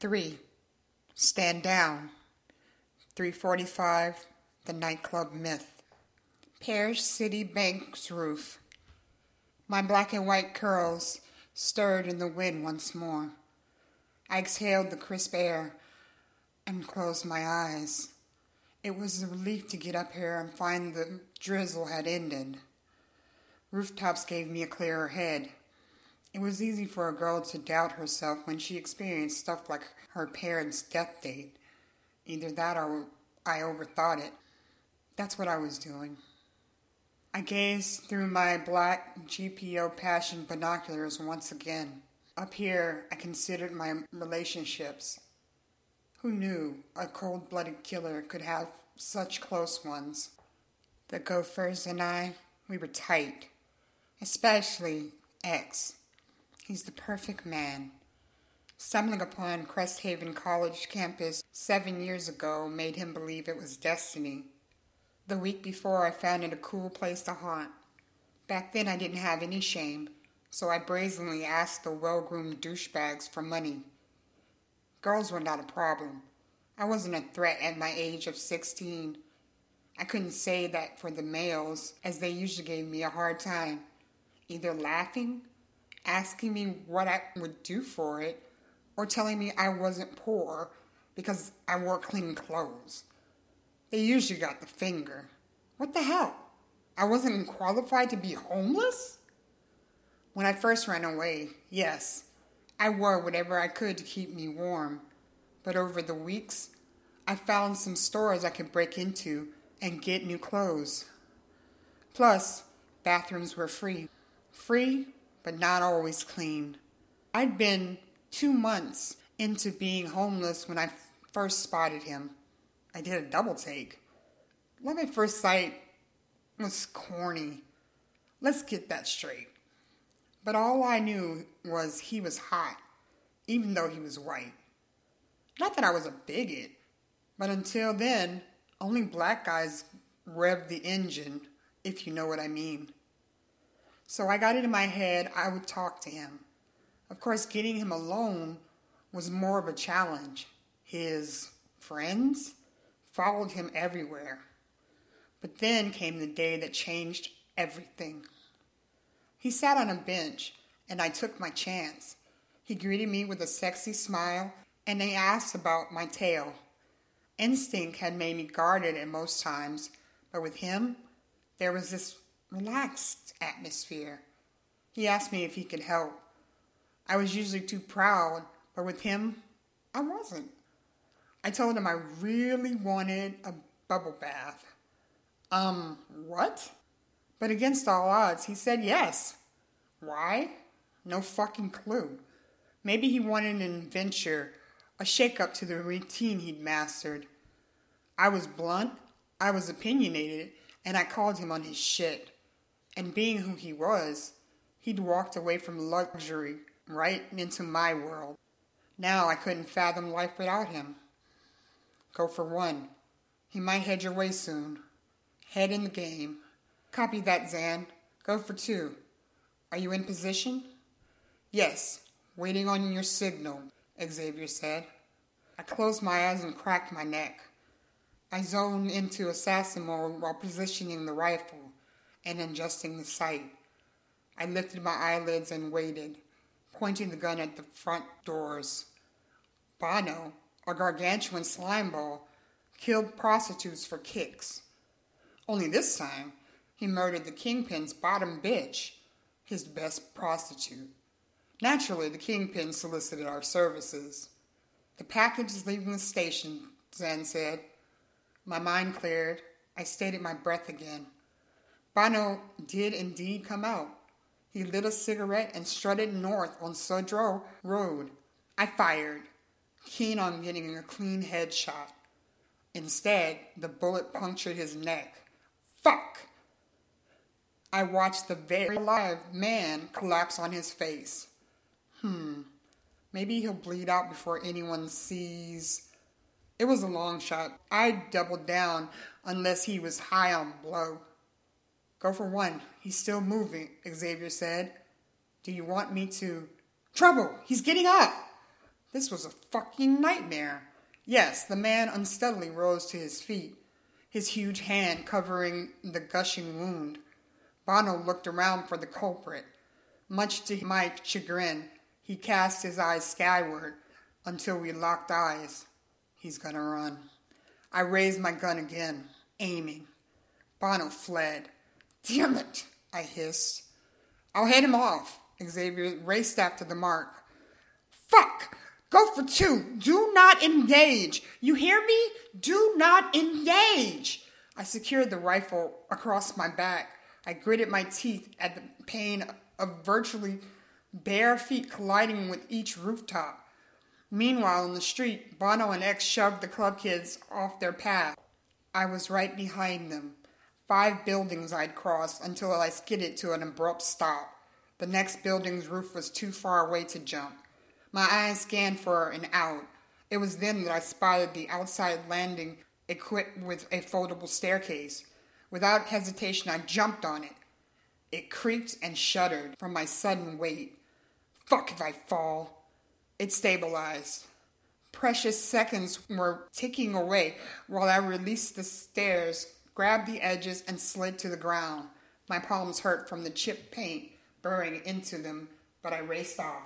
[0.00, 0.38] 3.
[1.16, 2.10] Stand down.
[3.16, 4.26] 345.
[4.64, 5.82] The nightclub myth.
[6.60, 8.60] Parish City Bank's roof.
[9.66, 11.20] My black and white curls
[11.52, 13.30] stirred in the wind once more.
[14.30, 15.74] I exhaled the crisp air
[16.64, 18.10] and closed my eyes.
[18.84, 22.58] It was a relief to get up here and find the drizzle had ended.
[23.72, 25.48] Rooftops gave me a clearer head.
[26.32, 30.26] It was easy for a girl to doubt herself when she experienced stuff like her
[30.26, 31.56] parents' death date.
[32.26, 33.06] Either that or
[33.46, 34.32] I overthought it.
[35.16, 36.16] That's what I was doing.
[37.34, 42.02] I gazed through my black GPO Passion binoculars once again.
[42.36, 45.20] Up here, I considered my relationships.
[46.22, 50.30] Who knew a cold blooded killer could have such close ones?
[51.08, 52.34] The Gophers and I,
[52.68, 53.46] we were tight,
[54.20, 55.94] especially X.
[56.68, 57.92] He's the perfect man.
[58.76, 64.44] Stumbling upon Cresthaven College campus seven years ago made him believe it was destiny.
[65.28, 67.70] The week before, I found it a cool place to haunt.
[68.48, 70.10] Back then, I didn't have any shame,
[70.50, 73.80] so I brazenly asked the well groomed douchebags for money.
[75.00, 76.20] Girls were not a problem.
[76.76, 79.16] I wasn't a threat at my age of 16.
[79.98, 83.80] I couldn't say that for the males, as they usually gave me a hard time,
[84.48, 85.40] either laughing
[86.04, 88.42] asking me what I would do for it
[88.96, 90.70] or telling me I wasn't poor
[91.14, 93.04] because I wore clean clothes.
[93.90, 95.28] They usually got the finger.
[95.76, 96.34] What the hell?
[96.96, 99.18] I wasn't qualified to be homeless?
[100.34, 102.24] When I first ran away, yes,
[102.78, 105.00] I wore whatever I could to keep me warm.
[105.62, 106.70] But over the weeks,
[107.26, 109.48] I found some stores I could break into
[109.80, 111.04] and get new clothes.
[112.14, 112.64] Plus,
[113.04, 114.08] bathrooms were free.
[114.50, 115.06] Free
[115.48, 116.76] but not always clean.
[117.32, 117.96] I'd been
[118.30, 120.90] two months into being homeless when I
[121.32, 122.28] first spotted him.
[122.94, 123.98] I did a double take.
[124.84, 125.72] Love at first sight
[126.58, 127.62] was corny.
[128.42, 129.48] Let's get that straight.
[130.44, 132.76] But all I knew was he was hot,
[133.46, 134.52] even though he was white.
[135.58, 136.72] Not that I was a bigot,
[137.38, 138.42] but until then,
[138.82, 139.86] only black guys
[140.26, 141.40] rev the engine,
[141.84, 142.90] if you know what I mean.
[144.10, 146.40] So I got it in my head I would talk to him.
[147.10, 148.56] Of course, getting him alone
[149.12, 150.48] was more of a challenge.
[150.82, 152.54] His friends
[153.12, 154.38] followed him everywhere.
[155.42, 158.24] But then came the day that changed everything.
[159.36, 160.54] He sat on a bench,
[160.88, 162.16] and I took my chance.
[162.64, 164.54] He greeted me with a sexy smile,
[164.86, 166.54] and he asked about my tail.
[167.36, 169.90] Instinct had made me guarded at most times,
[170.32, 170.96] but with him,
[171.58, 172.16] there was this
[172.50, 174.20] relaxed atmosphere.
[174.92, 176.12] He asked me if he could help.
[177.08, 178.42] I was usually too proud,
[178.74, 179.36] but with him,
[179.94, 180.50] I wasn't.
[181.44, 183.54] I told him I really wanted a
[183.88, 184.64] bubble bath.
[185.50, 186.70] Um, what?
[187.38, 189.36] But against all odds, he said yes.
[190.00, 190.50] Why?
[191.04, 192.18] No fucking clue.
[192.84, 194.52] Maybe he wanted an adventure,
[194.98, 197.26] a shake up to the routine he'd mastered.
[198.18, 198.92] I was blunt,
[199.40, 200.50] I was opinionated,
[200.84, 202.30] and I called him on his shit.
[202.98, 204.32] And being who he was,
[204.80, 206.56] he'd walked away from luxury
[206.88, 208.36] right into my world.
[208.98, 210.96] Now I couldn't fathom life without him.
[212.12, 212.88] Gopher one.
[213.48, 214.80] He might head your way soon.
[215.50, 216.38] Head in the game.
[216.90, 217.86] Copy that, Zan.
[218.24, 218.96] Gopher two.
[219.70, 220.64] Are you in position?
[221.52, 222.00] Yes,
[222.36, 223.62] waiting on your signal,
[224.02, 224.82] Xavier said.
[225.56, 227.42] I closed my eyes and cracked my neck.
[228.32, 231.67] I zoned into assassin mode while positioning the rifle
[232.28, 233.42] and adjusting the sight.
[234.36, 236.18] I lifted my eyelids and waited,
[236.72, 238.86] pointing the gun at the front doors.
[239.80, 240.34] Bono,
[240.66, 242.28] a gargantuan slime ball,
[242.78, 244.62] killed prostitutes for kicks.
[245.48, 246.34] Only this time,
[246.76, 248.92] he murdered the kingpin's bottom bitch,
[249.44, 250.90] his best prostitute.
[251.62, 254.28] Naturally, the kingpin solicited our services.
[254.98, 256.60] The package is leaving the station,
[256.94, 257.60] Zan said.
[258.44, 259.40] My mind cleared.
[259.76, 261.06] I stayed my breath again.
[261.98, 263.88] Bono did indeed come out.
[264.52, 268.10] He lit a cigarette and strutted north on Sudrow Road.
[268.56, 269.22] I fired,
[269.84, 271.90] keen on getting a clean headshot.
[272.72, 275.16] Instead, the bullet punctured his neck.
[275.82, 276.20] Fuck!
[277.72, 281.26] I watched the very alive man collapse on his face.
[282.00, 282.42] Hmm,
[283.12, 285.88] maybe he'll bleed out before anyone sees.
[286.60, 287.58] It was a long shot.
[287.72, 288.88] I doubled down
[289.24, 291.00] unless he was high on blow.
[292.00, 292.60] Gopher one.
[292.80, 294.72] He's still moving, Xavier said.
[295.42, 296.48] Do you want me to?
[296.94, 297.34] Trouble!
[297.46, 298.12] He's getting up!
[298.92, 300.62] This was a fucking nightmare.
[301.04, 303.56] Yes, the man unsteadily rose to his feet,
[304.10, 306.98] his huge hand covering the gushing wound.
[307.66, 309.44] Bono looked around for the culprit.
[310.08, 311.68] Much to my chagrin,
[312.02, 313.74] he cast his eyes skyward
[314.24, 315.66] until we locked eyes.
[316.18, 316.98] He's gonna run.
[317.72, 319.08] I raised my gun again,
[319.38, 319.86] aiming.
[320.60, 321.48] Bono fled.
[322.06, 323.64] Damn it, I hissed.
[324.34, 325.18] I'll head him off.
[325.42, 327.08] Xavier raced after the mark.
[327.90, 328.56] Fuck!
[328.90, 329.74] Gopher two.
[329.78, 331.22] Do not engage.
[331.40, 332.08] You hear me?
[332.38, 334.24] Do not engage.
[334.56, 336.90] I secured the rifle across my back.
[337.26, 339.24] I gritted my teeth at the pain
[339.58, 340.38] of virtually
[340.92, 343.44] bare feet colliding with each rooftop.
[344.10, 348.16] Meanwhile, in the street, Bono and X shoved the club kids off their path.
[348.74, 350.14] I was right behind them.
[350.68, 354.34] Five buildings I'd crossed until I skidded to an abrupt stop.
[354.76, 357.38] The next building's roof was too far away to jump.
[357.90, 359.64] My eyes scanned for an out.
[360.10, 365.04] It was then that I spotted the outside landing equipped with a foldable staircase.
[365.50, 367.32] Without hesitation, I jumped on it.
[368.12, 370.78] It creaked and shuddered from my sudden weight.
[371.46, 372.68] Fuck if I fall.
[373.18, 374.26] It stabilized.
[374.92, 377.36] Precious seconds were ticking away
[377.68, 379.46] while I released the stairs,
[379.78, 381.86] grabbed the edges, and slid to the ground.
[382.28, 384.10] My palms hurt from the chipped paint
[384.42, 385.48] burrowing into them,
[385.84, 386.64] but I raced off.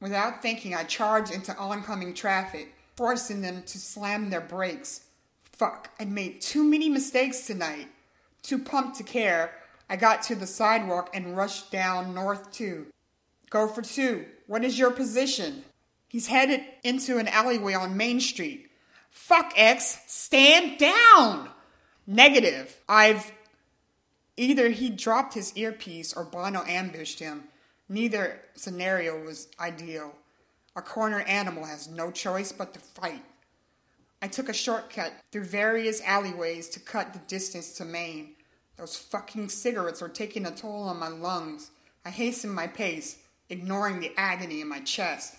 [0.00, 5.04] Without thinking, I charged into oncoming traffic, forcing them to slam their brakes.
[5.44, 7.86] Fuck, I made too many mistakes tonight.
[8.42, 9.52] Too pumped to care,
[9.88, 12.86] I got to the sidewalk and rushed down North 2.
[13.48, 14.26] Gopher two.
[14.48, 15.62] What is your position?
[16.08, 18.72] He's headed into an alleyway on Main Street.
[19.08, 21.53] Fuck X, stand down!
[22.06, 22.80] Negative.
[22.88, 23.32] I've.
[24.36, 27.44] Either he dropped his earpiece or Bono ambushed him.
[27.88, 30.14] Neither scenario was ideal.
[30.76, 33.22] A cornered animal has no choice but to fight.
[34.20, 38.34] I took a shortcut through various alleyways to cut the distance to Main.
[38.76, 41.70] Those fucking cigarettes were taking a toll on my lungs.
[42.04, 43.18] I hastened my pace,
[43.48, 45.36] ignoring the agony in my chest.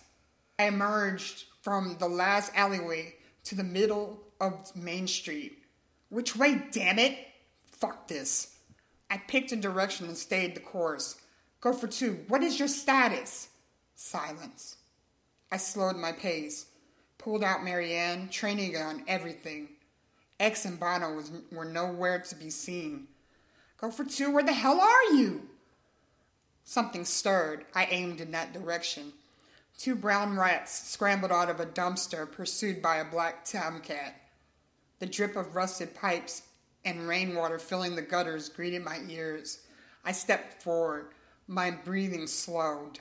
[0.57, 3.15] I emerged from the last alleyway
[3.45, 5.64] to the middle of Main Street.
[6.09, 7.17] Which way, damn it?
[7.71, 8.55] Fuck this.
[9.09, 11.19] I picked a direction and stayed the course.
[11.61, 12.19] Gopher two.
[12.27, 13.49] What is your status?
[13.95, 14.77] Silence.
[15.51, 16.65] I slowed my pace,
[17.17, 19.69] pulled out Marianne, training on everything.
[20.39, 23.07] X and Bono was, were nowhere to be seen.
[23.79, 24.31] Gopher two.
[24.31, 25.49] Where the hell are you?
[26.63, 27.65] Something stirred.
[27.73, 29.13] I aimed in that direction.
[29.77, 34.15] Two brown rats scrambled out of a dumpster, pursued by a black tomcat.
[34.99, 36.43] The drip of rusted pipes
[36.83, 39.61] and rainwater filling the gutters greeted my ears.
[40.03, 41.07] I stepped forward,
[41.47, 42.99] my breathing slowed.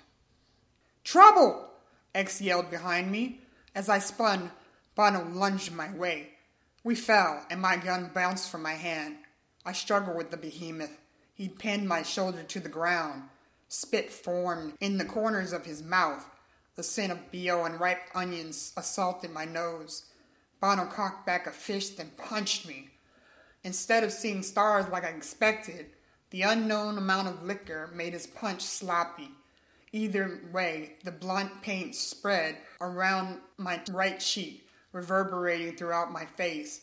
[1.04, 1.70] Trouble!
[2.14, 3.42] X yelled behind me.
[3.74, 4.50] As I spun,
[4.94, 6.30] Bono lunged my way.
[6.82, 9.16] We fell, and my gun bounced from my hand.
[9.64, 10.98] I struggled with the behemoth.
[11.34, 13.24] He pinned my shoulder to the ground.
[13.68, 16.24] Spit formed in the corners of his mouth.
[16.76, 20.04] The scent of BO and ripe onions assaulted my nose.
[20.60, 22.90] Bono cocked back a fist and punched me.
[23.62, 25.86] Instead of seeing stars like I expected,
[26.30, 29.30] the unknown amount of liquor made his punch sloppy.
[29.92, 36.82] Either way, the blunt paint spread around my right cheek, reverberating throughout my face.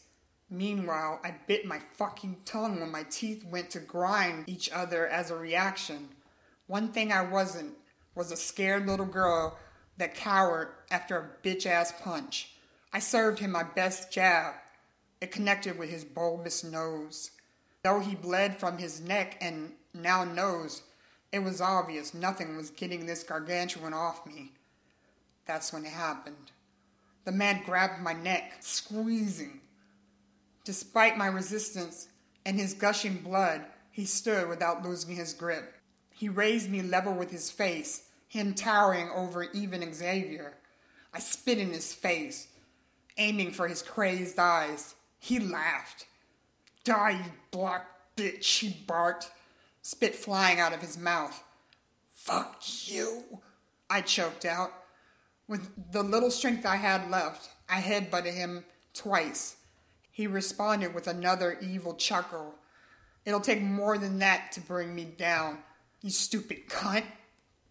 [0.49, 5.29] Meanwhile, I bit my fucking tongue when my teeth went to grind each other as
[5.29, 6.09] a reaction.
[6.67, 7.73] One thing I wasn't
[8.15, 9.57] was a scared little girl
[9.97, 12.50] that cowered after a bitch ass punch.
[12.93, 14.55] I served him my best jab,
[15.21, 17.31] it connected with his bulbous nose.
[17.83, 20.83] Though he bled from his neck and now nose,
[21.31, 24.51] it was obvious nothing was getting this gargantuan off me.
[25.45, 26.51] That's when it happened.
[27.23, 29.61] The man grabbed my neck, squeezing.
[30.63, 32.07] Despite my resistance
[32.45, 35.75] and his gushing blood, he stood without losing his grip.
[36.11, 40.53] He raised me level with his face, him towering over even Xavier.
[41.13, 42.47] I spit in his face,
[43.17, 44.95] aiming for his crazed eyes.
[45.19, 46.05] He laughed.
[46.83, 49.29] Die, you black bitch, he barked,
[49.81, 51.43] spit flying out of his mouth.
[52.13, 53.23] Fuck you,
[53.89, 54.71] I choked out.
[55.47, 58.63] With the little strength I had left, I headbutted him
[58.93, 59.57] twice.
[60.11, 62.55] He responded with another evil chuckle.
[63.25, 65.59] It'll take more than that to bring me down,
[66.01, 67.05] you stupid cunt.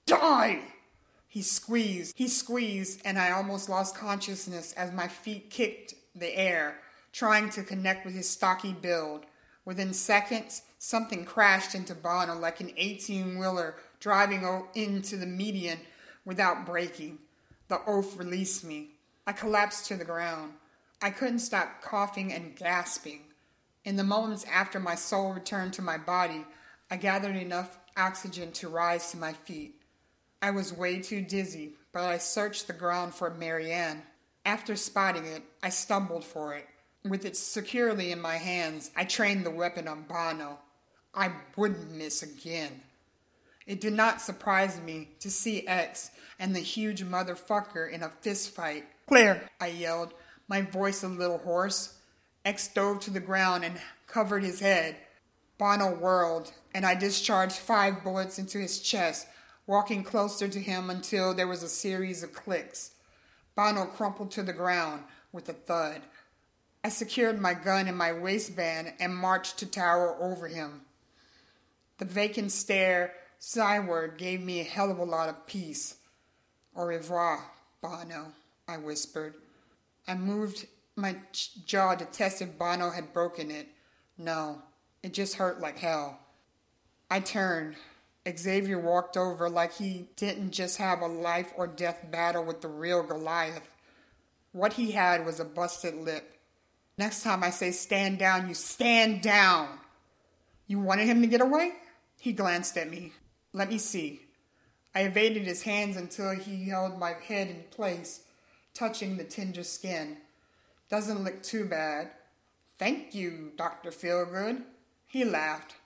[0.06, 0.60] Die!
[1.30, 6.80] He squeezed, he squeezed, and I almost lost consciousness as my feet kicked the air
[7.12, 9.26] trying to connect with his stocky build.
[9.64, 15.78] Within seconds, something crashed into Bono like an 18 wheeler driving into the median
[16.24, 17.20] without braking.
[17.68, 18.88] The oath released me.
[19.24, 20.54] I collapsed to the ground.
[21.00, 23.20] I couldn't stop coughing and gasping.
[23.84, 26.44] In the moments after my soul returned to my body,
[26.90, 29.79] I gathered enough oxygen to rise to my feet.
[30.42, 34.02] I was way too dizzy, but I searched the ground for Marianne.
[34.44, 36.66] After spotting it, I stumbled for it.
[37.04, 40.58] With it securely in my hands, I trained the weapon on Bono.
[41.14, 42.82] I wouldn't miss again.
[43.66, 48.54] It did not surprise me to see X and the huge motherfucker in a fist
[48.54, 48.84] fight.
[49.06, 50.14] Claire, I yelled,
[50.48, 51.96] my voice a little hoarse.
[52.44, 54.96] X dove to the ground and covered his head.
[55.58, 59.26] Bono whirled, and I discharged five bullets into his chest,
[59.70, 62.90] walking closer to him until there was a series of clicks.
[63.54, 66.02] Bono crumpled to the ground with a thud.
[66.82, 70.80] I secured my gun in my waistband and marched to tower over him.
[71.98, 75.94] The vacant stare skyward gave me a hell of a lot of peace.
[76.74, 77.40] Au revoir,
[77.80, 78.32] Bono,
[78.66, 79.34] I whispered.
[80.08, 81.14] I moved my
[81.64, 83.68] jaw to test if Bono had broken it.
[84.18, 84.62] No,
[85.04, 86.18] it just hurt like hell.
[87.08, 87.76] I turned.
[88.28, 92.68] Xavier walked over like he didn't just have a life or death battle with the
[92.68, 93.68] real Goliath.
[94.52, 96.36] What he had was a busted lip.
[96.98, 99.68] Next time I say stand down, you stand down.
[100.66, 101.72] You wanted him to get away?
[102.18, 103.12] He glanced at me.
[103.52, 104.20] Let me see.
[104.94, 108.20] I evaded his hands until he held my head in place,
[108.74, 110.18] touching the tender skin.
[110.90, 112.10] Doesn't look too bad.
[112.78, 113.90] Thank you, Dr.
[113.90, 114.62] Feelgood.
[115.06, 115.76] He laughed.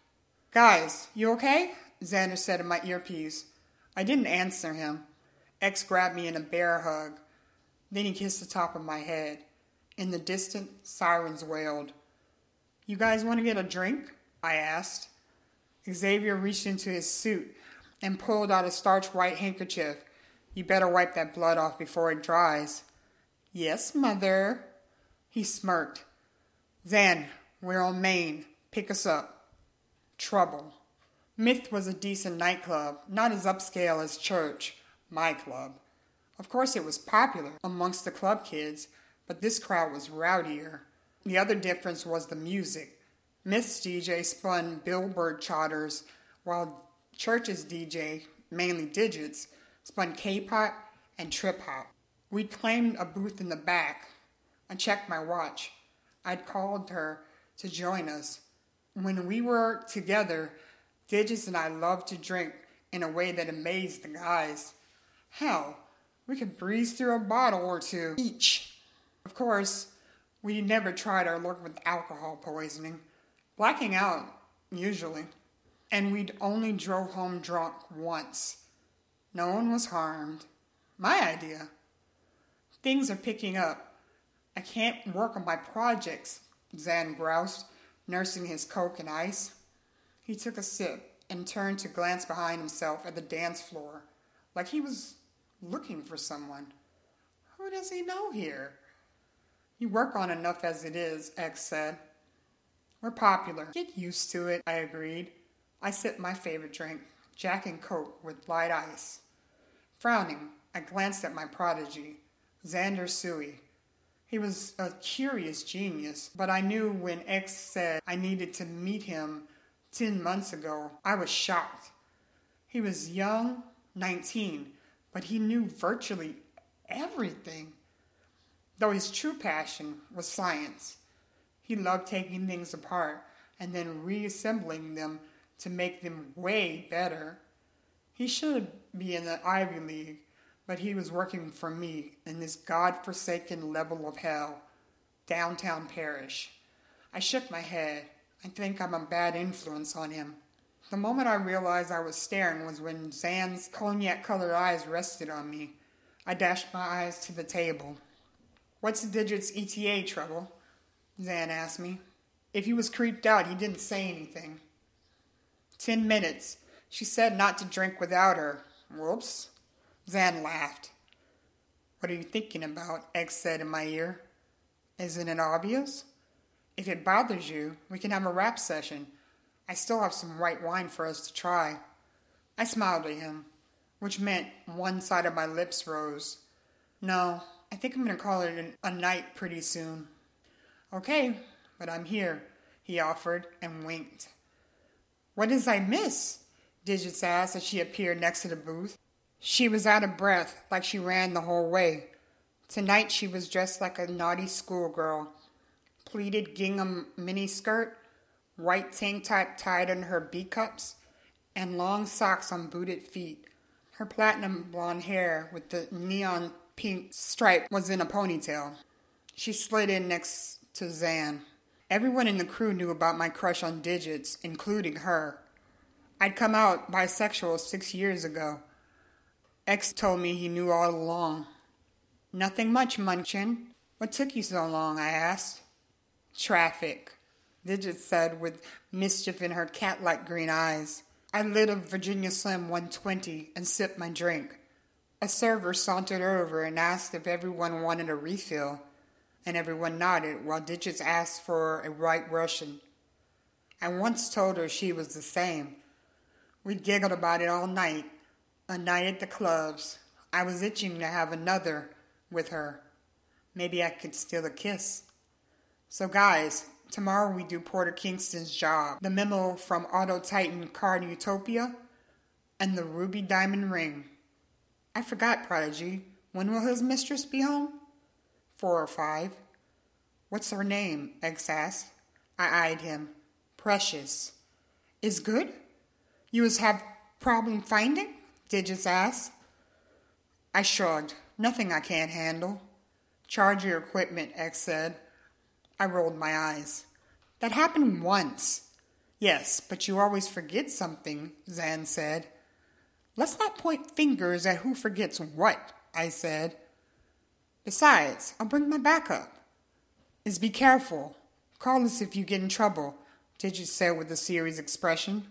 [0.52, 1.72] Guys, you okay?
[2.04, 3.46] Xander said in my earpiece.
[3.96, 5.04] I didn't answer him.
[5.60, 7.18] X grabbed me in a bear hug.
[7.90, 9.38] Then he kissed the top of my head.
[9.96, 11.92] In the distance, sirens wailed.
[12.86, 14.12] You guys want to get a drink?
[14.42, 15.08] I asked.
[15.90, 17.54] Xavier reached into his suit
[18.02, 19.96] and pulled out a starch white handkerchief.
[20.52, 22.82] You better wipe that blood off before it dries.
[23.52, 24.64] Yes, mother.
[25.30, 26.04] He smirked.
[26.84, 27.28] Then
[27.62, 28.44] we're on Main.
[28.70, 29.52] Pick us up.
[30.18, 30.74] Trouble.
[31.36, 34.76] Myth was a decent nightclub, not as upscale as Church,
[35.10, 35.72] my club.
[36.38, 38.88] Of course, it was popular amongst the club kids,
[39.26, 40.80] but this crowd was rowdier.
[41.26, 43.00] The other difference was the music.
[43.44, 46.04] Myth's DJ spun Billboard charters,
[46.44, 46.84] while
[47.16, 49.48] Church's DJ, mainly digits,
[49.82, 50.72] spun K pop
[51.18, 51.90] and trip hop.
[52.30, 54.08] We claimed a booth in the back,
[54.70, 55.72] I checked my watch.
[56.24, 57.20] I'd called her
[57.58, 58.40] to join us.
[58.94, 60.52] When we were together,
[61.08, 62.52] Digits and I loved to drink
[62.92, 64.74] in a way that amazed the guys.
[65.30, 65.76] Hell,
[66.26, 68.78] we could breeze through a bottle or two each.
[69.26, 69.88] Of course,
[70.42, 73.00] we never tried our luck with alcohol poisoning,
[73.56, 74.26] blacking out,
[74.70, 75.24] usually.
[75.90, 78.58] And we'd only drove home drunk once.
[79.32, 80.44] No one was harmed.
[80.98, 81.68] My idea.
[82.82, 83.94] Things are picking up.
[84.56, 86.40] I can't work on my projects,
[86.78, 87.64] Zan groused,
[88.06, 89.52] nursing his coke and ice.
[90.24, 94.04] He took a sip and turned to glance behind himself at the dance floor,
[94.54, 95.16] like he was
[95.62, 96.66] looking for someone.
[97.58, 98.72] Who does he know here?
[99.78, 101.98] You work on enough as it is, X said.
[103.02, 103.68] We're popular.
[103.74, 105.30] Get used to it, I agreed.
[105.82, 107.02] I sipped my favorite drink,
[107.36, 109.20] Jack and Coke with light ice.
[109.98, 112.16] Frowning, I glanced at my prodigy,
[112.66, 113.60] Xander Suey.
[114.26, 119.02] He was a curious genius, but I knew when X said I needed to meet
[119.02, 119.42] him
[119.94, 121.90] 10 months ago, I was shocked.
[122.66, 123.62] He was young,
[123.94, 124.72] 19,
[125.12, 126.36] but he knew virtually
[126.88, 127.72] everything.
[128.78, 130.96] Though his true passion was science,
[131.62, 133.22] he loved taking things apart
[133.60, 135.20] and then reassembling them
[135.58, 137.38] to make them way better.
[138.12, 140.18] He should be in the Ivy League,
[140.66, 144.60] but he was working for me in this god-forsaken level of hell,
[145.26, 146.50] downtown Parrish.
[147.12, 148.06] I shook my head.
[148.44, 150.34] I think I'm a bad influence on him.
[150.90, 155.72] The moment I realized I was staring was when Zan's cognac-colored eyes rested on me.
[156.26, 157.96] I dashed my eyes to the table.
[158.80, 160.52] What's the digits ETA trouble?
[161.22, 162.00] Zan asked me.
[162.52, 164.60] If he was creeped out, he didn't say anything.
[165.78, 166.58] Ten minutes.
[166.90, 168.64] She said not to drink without her.
[168.94, 169.48] Whoops.
[170.08, 170.90] Zan laughed.
[172.00, 173.06] What are you thinking about?
[173.14, 174.20] X said in my ear.
[174.98, 176.04] Isn't it obvious?
[176.76, 179.06] If it bothers you, we can have a rap session.
[179.68, 181.78] I still have some white wine for us to try.
[182.58, 183.46] I smiled at him,
[184.00, 186.38] which meant one side of my lips rose.
[187.00, 187.40] No,
[187.72, 190.08] I think I'm going to call it a night pretty soon.
[190.92, 191.36] Okay,
[191.78, 192.42] but I'm here,
[192.82, 194.28] he offered and winked.
[195.34, 196.38] What did I miss?
[196.84, 198.98] Digits asked as she appeared next to the booth.
[199.40, 202.06] She was out of breath, like she ran the whole way.
[202.68, 205.28] Tonight she was dressed like a naughty schoolgirl.
[206.14, 207.94] Pleated gingham miniskirt,
[208.54, 210.94] white tank top tied under her B cups,
[211.56, 213.46] and long socks on booted feet.
[213.94, 218.74] Her platinum blonde hair with the neon pink stripe was in a ponytail.
[219.34, 221.40] She slid in next to Zan.
[221.90, 225.40] Everyone in the crew knew about my crush on Digits, including her.
[226.20, 228.60] I'd come out bisexual six years ago.
[229.66, 231.48] X told me he knew all along.
[232.32, 233.64] Nothing much, Munchin.
[233.98, 235.00] What took you so long?
[235.00, 235.62] I asked.
[236.36, 237.12] Traffic,
[237.64, 238.62] Digits said with
[238.92, 241.02] mischief in her cat like green eyes.
[241.32, 244.58] I lit a Virginia Slim 120 and sipped my drink.
[245.22, 248.82] A server sauntered over and asked if everyone wanted a refill,
[249.46, 252.80] and everyone nodded while Digits asked for a white Russian.
[253.80, 255.76] I once told her she was the same.
[256.62, 258.06] We giggled about it all night,
[258.68, 259.98] a night at the clubs.
[260.32, 261.90] I was itching to have another
[262.30, 262.80] with her.
[263.54, 265.02] Maybe I could steal a kiss.
[265.94, 271.72] So, guys, tomorrow we do Porter Kingston's job, the memo from Auto Titan Card Utopia,
[272.58, 274.06] and the Ruby Diamond Ring.
[274.96, 276.04] I forgot, Prodigy.
[276.32, 277.74] When will his mistress be home?
[278.56, 279.36] Four or five.
[280.30, 281.12] What's her name?
[281.22, 281.92] X asked.
[282.40, 283.10] I eyed him.
[283.56, 284.32] Precious.
[285.00, 285.52] Is good?
[286.32, 286.82] You was have
[287.20, 288.14] problem finding?
[288.48, 289.30] Digits asked.
[290.52, 291.14] I shrugged.
[291.38, 292.60] Nothing I can't handle.
[293.28, 294.96] Charge your equipment, X said.
[295.78, 296.84] I rolled my eyes.
[297.40, 298.68] That happened once.
[299.18, 302.26] Yes, but you always forget something, Zan said.
[303.16, 306.56] Let's not point fingers at who forgets what, I said.
[307.64, 309.32] Besides, I'll bring my backup.
[310.24, 311.16] Is be careful.
[311.58, 312.96] Call us if you get in trouble,
[313.38, 315.24] Digit said with a serious expression.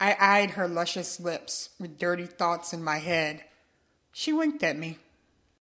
[0.00, 3.44] I eyed her luscious lips with dirty thoughts in my head.
[4.12, 4.98] She winked at me.